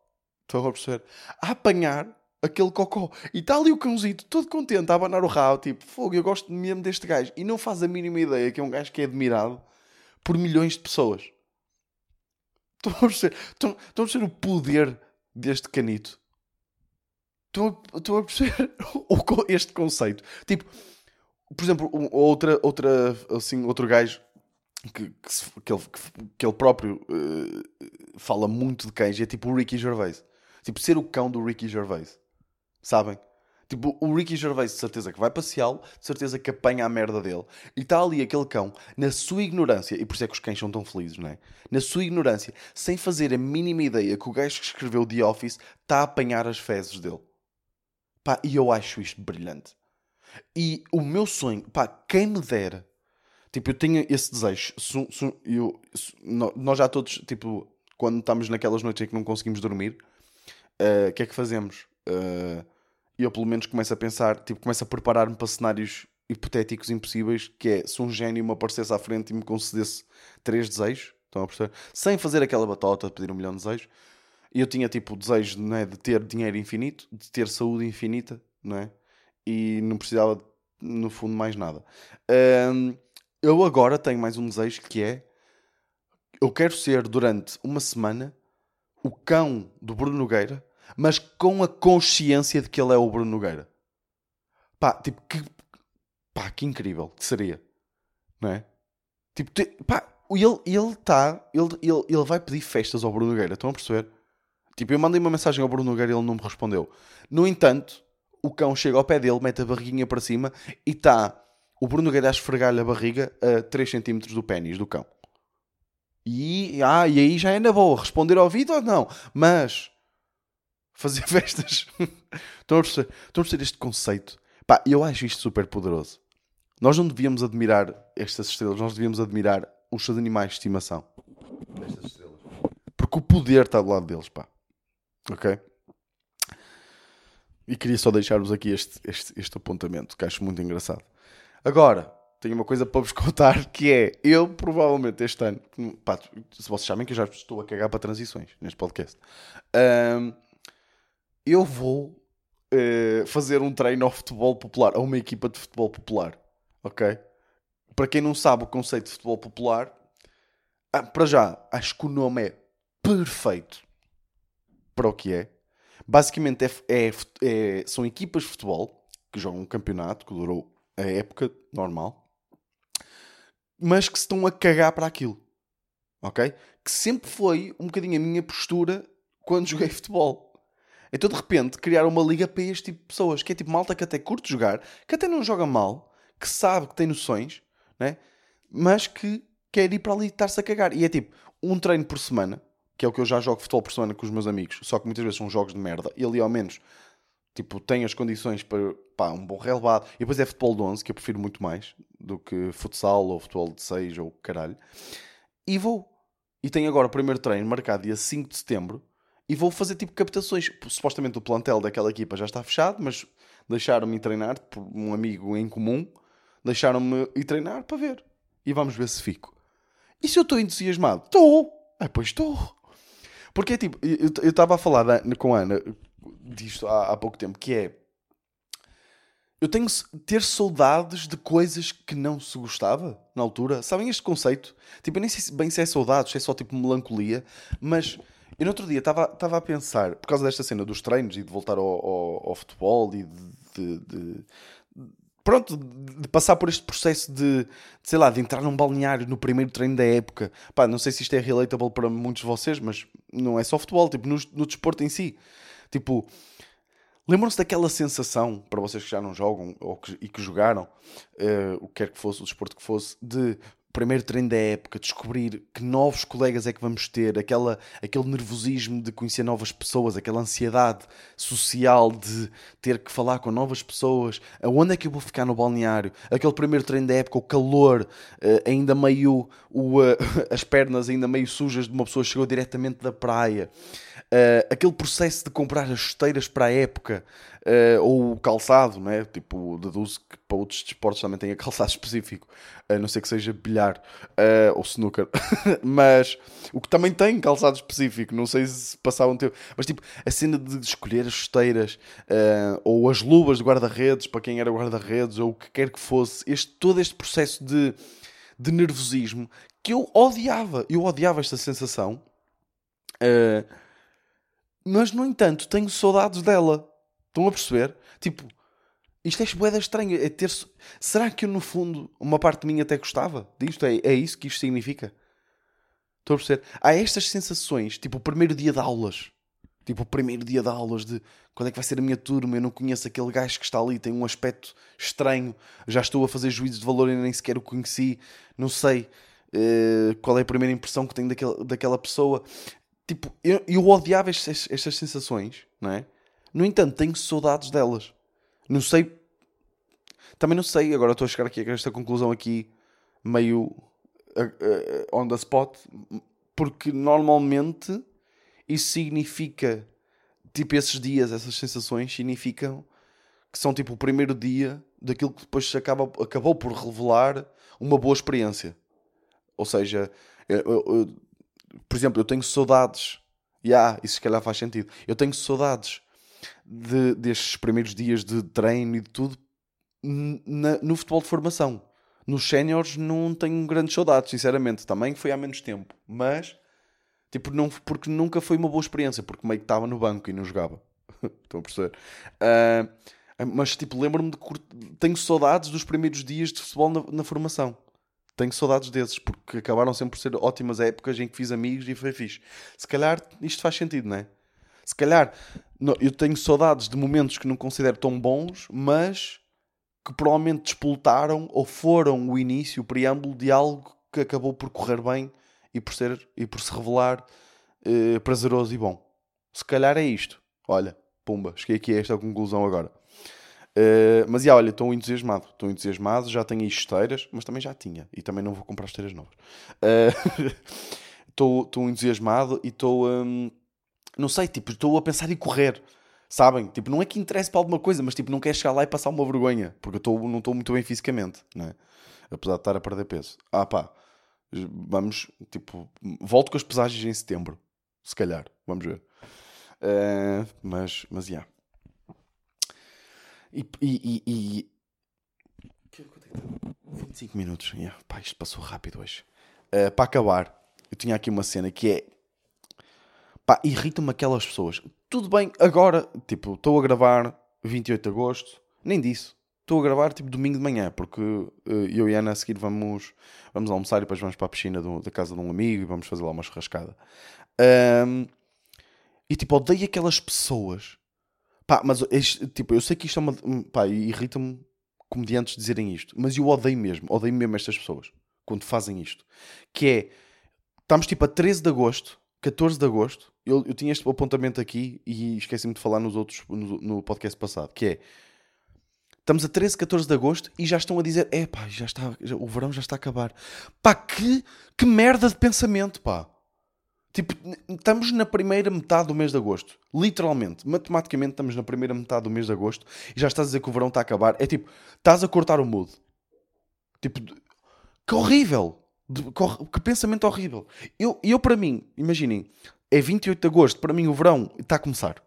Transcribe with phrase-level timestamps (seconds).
[0.47, 1.03] Estão a perceber?
[1.41, 2.07] A apanhar
[2.41, 3.09] aquele cocó.
[3.33, 6.51] E está ali o cãozito, todo contente, a abanar o rabo, tipo, fogo, eu gosto
[6.53, 7.31] mesmo deste gajo.
[7.35, 9.61] E não faz a mínima ideia que é um gajo que é admirado
[10.23, 11.23] por milhões de pessoas.
[12.77, 13.35] Estão a perceber?
[13.53, 14.99] Estão, estão a perceber o poder
[15.33, 16.19] deste canito?
[17.47, 18.71] Estão a, estão a perceber
[19.49, 20.23] este conceito?
[20.45, 20.65] Tipo,
[21.55, 24.21] por exemplo, outra, outra, assim, outro gajo
[24.93, 25.81] que, que, que ele,
[26.37, 30.23] que- ele próprio eh, fala muito de cães é tipo o Ricky Gervais.
[30.65, 32.19] Tipo, ser o cão do Ricky Gervais.
[32.81, 33.19] Sabem?
[33.69, 37.21] Tipo, o Ricky Gervais de certeza que vai passeá-lo, de certeza que apanha a merda
[37.21, 37.45] dele.
[37.77, 40.57] E está ali aquele cão, na sua ignorância, e por isso é que os cães
[40.57, 41.37] são tão felizes, não é?
[41.69, 45.59] Na sua ignorância, sem fazer a mínima ideia que o gajo que escreveu The Office
[45.83, 47.19] está a apanhar as fezes dele.
[48.23, 49.75] Pá, e eu acho isto brilhante.
[50.55, 52.87] E o meu sonho, pá, quem me dera.
[53.51, 54.73] Tipo, eu tenho esse desejo.
[55.43, 55.79] Eu-
[56.55, 59.97] nós já todos, tipo, quando estamos naquelas noites em que não conseguimos dormir,
[60.79, 61.85] eh, o que é que fazemos?
[62.07, 62.63] Eh,
[63.17, 67.69] eu, pelo menos, começo a pensar, tipo, começo a preparar-me para cenários hipotéticos impossíveis, que
[67.69, 70.03] é, se um gênio me aparecesse à frente e me concedesse
[70.43, 71.71] três desejos, estão a perceber?
[71.93, 73.87] Sem fazer aquela batota de pedir um milhão de desejos,
[74.53, 77.85] e eu tinha, tipo, o desejo não é, de ter dinheiro infinito, de ter saúde
[77.85, 78.91] infinita, não é?
[79.45, 80.41] E não precisava,
[80.81, 81.83] no fundo, mais nada.
[83.41, 85.23] Eu agora tenho mais um desejo que é
[86.41, 88.35] eu quero ser durante uma semana
[89.05, 90.65] o cão do Bruno Nogueira,
[90.97, 93.69] mas com a consciência de que ele é o Bruno Nogueira.
[94.79, 95.43] Pá, tipo, que,
[96.33, 97.61] pá, que incrível que seria,
[98.41, 98.65] não é?
[99.35, 103.53] Tipo, te- pá, ele ele está, ele, ele, ele vai pedir festas ao Bruno Nogueira,
[103.53, 104.07] estão a perceber?
[104.75, 106.89] Tipo, eu mandei uma mensagem ao Bruno Nogueira e ele não me respondeu.
[107.29, 108.03] No entanto,
[108.41, 110.51] o cão chega ao pé dele, mete a barriguinha para cima
[110.85, 111.39] e está
[111.79, 115.05] o Bruno Nogueira a esfregar-lhe a barriga a 3 cm do pênis do cão.
[116.25, 119.91] E, ah, e aí já é na boa, responder ao ou não, mas
[120.93, 121.85] fazer festas.
[122.59, 124.37] Estão a perceber, estão a perceber este conceito?
[124.65, 126.19] Pá, eu acho isto super poderoso.
[126.81, 131.05] Nós não devíamos admirar estas estrelas, nós devíamos admirar os seus animais de estimação.
[131.79, 132.33] Destas estrelas.
[132.97, 134.47] Porque o poder está do lado deles, pá.
[135.29, 135.59] Ok?
[137.67, 141.03] E queria só deixar-vos aqui este, este, este apontamento, que acho muito engraçado.
[141.63, 142.14] Agora,
[142.45, 145.59] tenho uma coisa para vos contar, que é, eu provavelmente este ano,
[146.03, 146.19] pá,
[146.51, 149.17] se vocês sabem que eu já estou a cagar para transições neste podcast,
[149.73, 150.31] ahm,
[151.43, 152.23] eu vou
[152.71, 156.37] eh, fazer um treino ao futebol popular, a uma equipa de futebol popular,
[156.83, 157.17] ok?
[157.95, 159.91] Para quem não sabe o conceito de futebol popular,
[160.93, 162.55] ah, para já, acho que o nome é
[163.01, 163.81] perfeito
[164.95, 165.49] para o que é.
[166.07, 171.01] Basicamente é, é- é- são equipas de futebol que jogam um campeonato que durou a
[171.01, 172.24] época normal,
[173.79, 175.39] mas que se estão a cagar para aquilo.
[176.21, 176.53] Ok?
[176.83, 179.05] Que sempre foi um bocadinho a minha postura
[179.41, 180.53] quando joguei futebol.
[181.11, 183.95] Então de repente criaram uma liga para este tipo de pessoas, que é tipo malta
[183.95, 187.61] que até curte jogar, que até não joga mal, que sabe que tem noções,
[187.99, 188.17] né?
[188.69, 190.93] mas que quer ir para ali e estar-se a cagar.
[190.93, 192.61] E é tipo um treino por semana,
[192.97, 194.99] que é o que eu já jogo futebol por semana com os meus amigos, só
[194.99, 196.79] que muitas vezes são jogos de merda, e ali ao menos
[197.55, 200.05] tipo, tem as condições para pá, um bom relevado.
[200.15, 203.39] E depois é futebol de 11, que eu prefiro muito mais do que futsal ou
[203.39, 204.77] futebol de 6 ou caralho.
[205.65, 206.07] E vou.
[206.61, 209.01] E tenho agora o primeiro treino marcado dia 5 de setembro
[209.47, 210.69] e vou fazer tipo captações.
[210.87, 213.25] Supostamente o plantel daquela equipa já está fechado, mas
[213.69, 216.05] deixaram-me treinar por um amigo em comum.
[216.63, 218.23] Deixaram-me ir treinar para ver.
[218.65, 219.55] E vamos ver se fico.
[220.21, 221.23] E se eu estou entusiasmado?
[221.25, 221.71] Estou!
[221.99, 222.57] Ah, pois estou!
[223.53, 225.81] Porque é tipo, eu estava a falar com a Ana
[226.41, 227.95] disto há, há pouco tempo, que é
[229.61, 229.87] eu tenho
[230.25, 233.81] ter saudades de coisas que não se gostava na altura.
[233.81, 234.75] Sabem este conceito?
[235.01, 237.43] Tipo, eu nem sei bem se é saudades, se é só tipo melancolia,
[237.79, 238.19] mas
[238.59, 241.51] eu no outro dia estava a pensar, por causa desta cena dos treinos e de
[241.51, 243.39] voltar ao, ao, ao futebol e de,
[243.75, 244.45] de, de,
[245.43, 247.69] Pronto, de passar por este processo de, de,
[248.01, 250.51] sei lá, de entrar num balneário no primeiro treino da época.
[250.73, 253.77] Pá, não sei se isto é relatable para muitos de vocês, mas não é só
[253.77, 255.37] futebol, tipo, no, no desporto em si.
[255.91, 256.25] Tipo,
[257.27, 261.77] lembram-se daquela sensação, para vocês que já não jogam ou que, e que jogaram, uh,
[261.81, 263.57] o que quer que fosse, o desporto que fosse, de
[263.95, 269.01] primeiro treino da época, descobrir que novos colegas é que vamos ter, aquela, aquele nervosismo
[269.01, 271.05] de conhecer novas pessoas, aquela ansiedade
[271.37, 275.55] social de ter que falar com novas pessoas, aonde é que eu vou ficar no
[275.55, 280.17] balneário, aquele primeiro treino da época, o calor, uh, ainda meio, o, uh,
[280.51, 283.69] as pernas ainda meio sujas de uma pessoa que chegou diretamente da praia.
[284.25, 287.23] Uh, aquele processo de comprar as chuteiras para a época
[287.65, 289.25] uh, ou calçado, né?
[289.25, 292.47] tipo, deduzo que para outros desportos também tem a calçado específico,
[292.87, 293.97] a não ser que seja bilhar
[294.31, 295.27] uh, ou snooker,
[295.83, 296.37] mas
[296.71, 300.31] o que também tem calçado específico, não sei se passaram um tempo, mas tipo, a
[300.31, 301.97] cena de escolher as chuteiras
[302.83, 306.43] ou as luvas de guarda-redes para quem era guarda-redes ou o que quer que fosse,
[306.47, 307.93] este, todo este processo de,
[308.57, 309.49] de nervosismo
[309.85, 312.19] que eu odiava, eu odiava esta sensação.
[313.21, 313.63] Uh,
[314.83, 316.91] mas, no entanto, tenho saudades dela.
[317.35, 317.93] Estão a perceber?
[318.21, 318.47] Tipo,
[319.25, 320.17] isto é boeda estranha.
[320.17, 320.49] É ter...
[321.01, 323.85] Será que eu, no fundo, uma parte de mim até gostava disto?
[323.85, 325.13] É, é isso que isto significa?
[326.21, 326.63] Estão a perceber?
[326.79, 329.31] Há estas sensações, tipo o primeiro dia de aulas.
[329.85, 331.21] Tipo o primeiro dia de aulas de
[331.53, 333.79] quando é que vai ser a minha turma, eu não conheço aquele gajo que está
[333.79, 335.53] ali, tem um aspecto estranho,
[335.87, 338.17] já estou a fazer juízos de valor e nem sequer o conheci,
[338.57, 339.09] não sei
[339.53, 342.43] uh, qual é a primeira impressão que tenho daquela, daquela pessoa.
[343.05, 346.05] Tipo, eu, eu odiava estas, estas sensações, não é?
[346.55, 348.13] No entanto, tenho saudades delas.
[348.69, 349.13] Não sei.
[350.39, 352.71] Também não sei, agora estou a chegar aqui a esta conclusão aqui,
[353.21, 355.77] meio uh, uh, on the spot,
[356.55, 358.01] porque normalmente
[358.69, 359.85] isso significa,
[360.53, 362.85] tipo, esses dias, essas sensações significam
[363.51, 367.45] que são tipo o primeiro dia daquilo que depois acaba, acabou por revelar
[367.81, 368.77] uma boa experiência.
[369.57, 370.09] Ou seja,
[370.47, 371.15] eu, eu,
[371.89, 373.19] por exemplo, eu tenho saudades.
[373.61, 374.89] E yeah, isso se calhar faz sentido.
[375.05, 376.01] Eu tenho saudades
[376.65, 379.37] de, destes primeiros dias de treino e de tudo
[380.03, 381.81] na, no futebol de formação.
[382.27, 384.85] Nos séniores não tenho grandes saudades, sinceramente.
[384.85, 385.93] Também foi há menos tempo.
[386.07, 386.55] Mas,
[387.31, 389.21] tipo, não, porque nunca foi uma boa experiência.
[389.21, 390.81] Porque meio que estava no banco e não jogava.
[391.43, 391.91] Estão a perceber?
[392.41, 394.37] Uh, mas, tipo, lembro-me de...
[394.99, 397.77] Tenho saudades dos primeiros dias de futebol na, na formação
[398.35, 401.95] tenho saudades desses, porque acabaram sempre por ser ótimas épocas em que fiz amigos e
[401.95, 402.41] foi fixe.
[402.77, 404.27] Se calhar isto faz sentido, não é?
[404.85, 405.33] Se calhar
[405.99, 409.39] eu tenho saudades de momentos que não considero tão bons, mas
[410.05, 415.01] que provavelmente despoltaram ou foram o início, o preâmbulo de algo que acabou por correr
[415.01, 415.31] bem
[415.73, 417.25] e por, ser, e por se revelar
[417.83, 419.03] eh, prazeroso e bom.
[419.51, 420.41] Se calhar é isto.
[420.67, 420.95] Olha,
[421.25, 422.91] pumba, cheguei aqui a esta conclusão agora.
[423.77, 425.47] Uh, mas, já, olha, estou entusiasmado.
[425.49, 428.07] Estou entusiasmado, já tenho esteiras, mas também já tinha.
[428.15, 429.33] E também não vou comprar esteiras novas.
[431.27, 433.09] Estou uh, entusiasmado e estou...
[433.09, 433.51] Um,
[434.17, 435.81] não sei, tipo, estou a pensar em correr.
[436.27, 436.67] Sabem?
[436.67, 438.87] Tipo, não é que interesse para alguma coisa, mas tipo, não quero chegar lá e
[438.87, 439.75] passar uma vergonha.
[439.81, 441.75] Porque eu tô, não estou muito bem fisicamente, né?
[442.29, 443.37] Apesar de estar a perder peso.
[443.51, 443.91] Ah, pá.
[444.51, 445.89] Vamos, tipo,
[446.21, 447.59] volto com as pesagens em setembro.
[448.03, 448.45] Se calhar.
[448.65, 449.01] Vamos ver.
[449.81, 451.33] Uh, mas, mas, já.
[451.33, 451.49] Yeah.
[453.53, 453.65] E.
[453.81, 454.71] e, e, e...
[456.83, 457.73] 25 minutos.
[457.73, 457.97] Yeah.
[458.07, 459.23] Pá, isto passou rápido hoje.
[459.67, 462.14] Uh, para acabar, eu tinha aqui uma cena que é.
[463.45, 464.81] Pá, irritam-me aquelas pessoas.
[465.09, 469.35] Tudo bem, agora, tipo, estou a gravar 28 de agosto, nem disso.
[469.61, 472.57] Estou a gravar tipo domingo de manhã, porque uh, eu e a Ana a seguir
[472.57, 473.13] vamos,
[473.53, 475.85] vamos almoçar e depois vamos para a piscina do, da casa de um amigo e
[475.85, 476.95] vamos fazer lá uma churrascada.
[478.07, 478.27] Um,
[479.27, 480.99] e tipo, odeio aquelas pessoas
[481.67, 481.99] Pá, mas
[482.53, 483.35] tipo, eu sei que isto é uma.
[483.43, 484.59] um, Pá, irrita-me
[485.09, 488.11] comediantes dizerem isto, mas eu odeio mesmo, odeio mesmo estas pessoas
[488.45, 489.25] quando fazem isto.
[489.73, 490.09] Que é.
[490.81, 493.33] Estamos tipo a 13 de agosto, 14 de agosto.
[493.43, 497.35] Eu, eu tinha este apontamento aqui e esqueci-me de falar nos outros, no, no podcast
[497.37, 497.73] passado.
[497.73, 497.99] Que é.
[499.19, 502.15] Estamos a 13, 14 de agosto e já estão a dizer: é pá, já está,
[502.21, 503.33] já- o verão já está a acabar.
[503.81, 504.43] Pá, que,
[504.77, 506.27] que merda de pensamento, pá.
[507.11, 507.33] Tipo,
[507.67, 509.79] estamos na primeira metade do mês de agosto.
[509.93, 513.61] Literalmente, matematicamente, estamos na primeira metade do mês de agosto e já estás a dizer
[513.61, 514.35] que o verão está a acabar.
[514.37, 515.89] É tipo, estás a cortar o mood.
[517.01, 517.21] Tipo,
[518.05, 518.84] que horrível.
[519.07, 519.23] De-
[519.71, 520.67] que, pensamento horrível.
[520.97, 522.49] Eu, eu, para mim, imaginem,
[522.89, 525.21] é 28 de agosto, para mim o verão está a começar.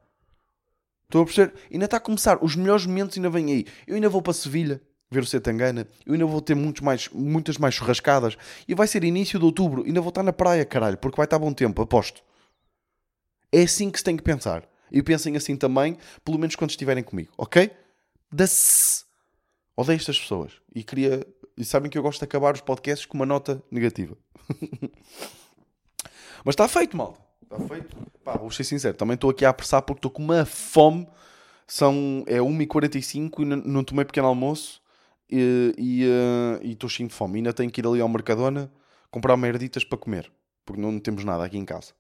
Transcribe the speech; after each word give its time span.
Estou 1.05 1.23
a 1.23 1.25
perceber? 1.25 1.55
Ainda 1.73 1.87
está 1.87 1.97
a 1.97 2.01
começar. 2.01 2.39
Os 2.45 2.55
melhores 2.55 2.85
momentos 2.85 3.17
ainda 3.17 3.31
vêm 3.31 3.47
aí. 3.53 3.67
Eu 3.87 3.95
ainda 3.95 4.09
vou 4.11 4.21
para 4.21 4.35
Sevilha 4.35 4.81
ver 5.11 5.23
o 5.23 5.27
Setangana. 5.27 5.89
Eu 6.05 6.13
ainda 6.13 6.27
vou 6.27 6.41
ter 6.43 6.55
muitos 6.55 6.83
mais, 6.83 7.09
muitas 7.09 7.57
mais 7.57 7.75
churrascadas. 7.75 8.37
E 8.67 8.75
vai 8.75 8.87
ser 8.87 9.03
início 9.05 9.39
de 9.39 9.45
outubro. 9.45 9.85
Ainda 9.85 10.03
vou 10.03 10.11
estar 10.11 10.23
na 10.23 10.35
praia, 10.35 10.67
caralho, 10.67 10.99
porque 10.99 11.17
vai 11.17 11.25
estar 11.25 11.39
bom 11.39 11.53
tempo, 11.55 11.81
aposto. 11.81 12.23
É 13.51 13.63
assim 13.63 13.91
que 13.91 13.99
se 13.99 14.05
tem 14.05 14.17
que 14.19 14.23
pensar. 14.23 14.69
E 14.93 15.03
pensem 15.03 15.35
assim 15.37 15.57
também, 15.57 15.97
pelo 16.23 16.39
menos 16.39 16.57
quando 16.57 16.71
estiverem 16.71 17.03
comigo, 17.03 17.33
ok? 17.39 17.71
Da-se. 18.31 19.05
Odeio 19.77 19.97
estas 19.97 20.19
pessoas. 20.19 20.53
E 20.75 20.83
queria. 20.83 21.27
E 21.59 21.65
sabem 21.65 21.91
que 21.91 21.99
eu 21.99 22.03
gosto 22.03 22.21
de 22.21 22.25
acabar 22.25 22.55
os 22.55 22.61
podcasts 22.61 23.05
com 23.05 23.19
uma 23.19 23.27
nota 23.27 23.61
negativa. 23.69 24.17
Mas 26.45 26.53
está 26.53 26.69
feito, 26.69 26.97
malta. 26.97 27.19
Está 27.43 27.59
feito. 27.59 27.97
Pá, 28.23 28.37
vou 28.37 28.49
ser 28.53 28.63
sincero. 28.63 28.97
Também 28.97 29.17
estou 29.17 29.29
aqui 29.29 29.45
a 29.45 29.49
apressar 29.49 29.83
porque 29.83 29.99
estou 29.99 30.11
com 30.13 30.23
uma 30.23 30.45
fome. 30.45 31.09
São, 31.67 32.23
é 32.29 32.39
1h45 32.39 33.41
e 33.41 33.45
não, 33.45 33.83
tomei 33.83 34.05
pequeno 34.05 34.29
almoço. 34.29 34.81
E 35.29 35.75
eh, 36.07 36.61
estou 36.63 36.89
cheio 36.89 37.09
de 37.09 37.15
fome. 37.15 37.39
Ainda 37.39 37.53
tenho 37.53 37.71
que 37.73 37.81
ir 37.81 37.87
ali 37.89 38.01
ao 38.01 38.09
Mercadona 38.09 38.73
comprar 39.11 39.37
merditas 39.37 39.83
para 39.83 39.99
comer. 39.99 40.31
Porque 40.65 40.81
não 40.81 41.01
temos 41.01 41.25
nada 41.25 41.45
aqui 41.45 41.59
em 41.59 41.65
casa. 41.65 41.93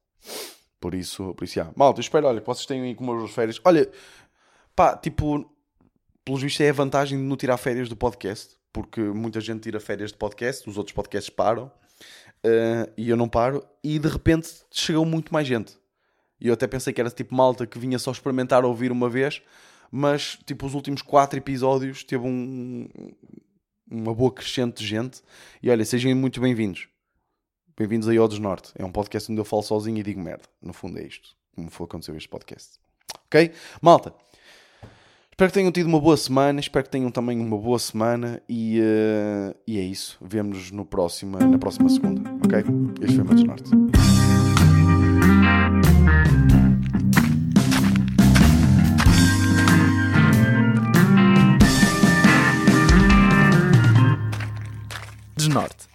Por 0.80 0.94
isso, 0.94 1.34
por 1.34 1.42
isso, 1.42 1.54
já. 1.54 1.72
Malta, 1.74 1.98
eu 1.98 2.02
espero, 2.02 2.28
olha, 2.28 2.40
que 2.40 2.46
vocês 2.46 2.64
tenham 2.64 2.84
aí 2.84 2.94
com 2.94 3.02
umas 3.02 3.28
férias. 3.32 3.60
Olha, 3.64 3.90
pá, 4.76 4.96
tipo, 4.96 5.50
pelos 6.24 6.42
vistos 6.42 6.60
é 6.60 6.70
a 6.70 6.72
vantagem 6.72 7.18
de 7.18 7.24
não 7.24 7.36
tirar 7.36 7.56
férias 7.56 7.88
do 7.88 7.96
podcast. 7.96 8.57
Porque 8.72 9.00
muita 9.00 9.40
gente 9.40 9.62
tira 9.62 9.80
férias 9.80 10.12
de 10.12 10.18
podcast, 10.18 10.68
os 10.68 10.76
outros 10.76 10.94
podcasts 10.94 11.30
param. 11.30 11.70
eh, 12.44 12.88
e 12.96 13.08
eu 13.10 13.16
não 13.16 13.28
paro. 13.28 13.64
E 13.82 13.98
de 13.98 14.08
repente 14.08 14.48
chegou 14.70 15.04
muito 15.04 15.32
mais 15.32 15.46
gente. 15.46 15.76
E 16.40 16.46
eu 16.48 16.54
até 16.54 16.66
pensei 16.68 16.92
que 16.92 17.00
era 17.00 17.10
tipo 17.10 17.34
malta 17.34 17.66
que 17.66 17.78
vinha 17.78 17.98
só 17.98 18.12
experimentar 18.12 18.64
ouvir 18.64 18.92
uma 18.92 19.08
vez. 19.10 19.42
Mas, 19.90 20.38
tipo, 20.46 20.66
os 20.66 20.74
últimos 20.74 21.00
quatro 21.02 21.38
episódios 21.38 22.04
teve 22.04 22.24
um, 22.26 22.88
uma 23.90 24.14
boa 24.14 24.30
crescente 24.30 24.78
de 24.82 24.86
gente. 24.86 25.22
E 25.62 25.70
olha, 25.70 25.84
sejam 25.84 26.14
muito 26.14 26.40
bem-vindos. 26.40 26.88
Bem-vindos 27.76 28.06
aí 28.08 28.18
ao 28.18 28.28
Desnorte. 28.28 28.70
É 28.76 28.84
um 28.84 28.92
podcast 28.92 29.32
onde 29.32 29.40
eu 29.40 29.44
falo 29.44 29.62
sozinho 29.62 29.98
e 29.98 30.02
digo 30.02 30.20
merda. 30.20 30.44
No 30.60 30.72
fundo 30.72 30.98
é 30.98 31.04
isto. 31.06 31.34
Como 31.54 31.70
foi 31.70 31.86
acontecer 31.86 32.14
este 32.16 32.28
podcast. 32.28 32.78
Ok? 33.26 33.50
Malta. 33.80 34.14
Espero 35.38 35.52
que 35.52 35.54
tenham 35.54 35.70
tido 35.70 35.86
uma 35.86 36.00
boa 36.00 36.16
semana. 36.16 36.58
Espero 36.58 36.84
que 36.84 36.90
tenham 36.90 37.12
também 37.12 37.38
uma 37.38 37.56
boa 37.56 37.78
semana. 37.78 38.42
E, 38.48 38.80
eh, 38.80 39.54
e 39.68 39.78
é 39.78 39.82
isso. 39.82 40.18
Vemo-nos 40.20 40.72
na 40.72 40.84
próxima 40.84 41.88
segunda. 41.88 42.28
Ok? 42.44 42.58
Este 43.00 43.14
foi 43.14 43.24
o 43.24 43.28
meu 43.28 43.36
Desnorte. 43.36 43.70
Desnorte. 55.36 55.88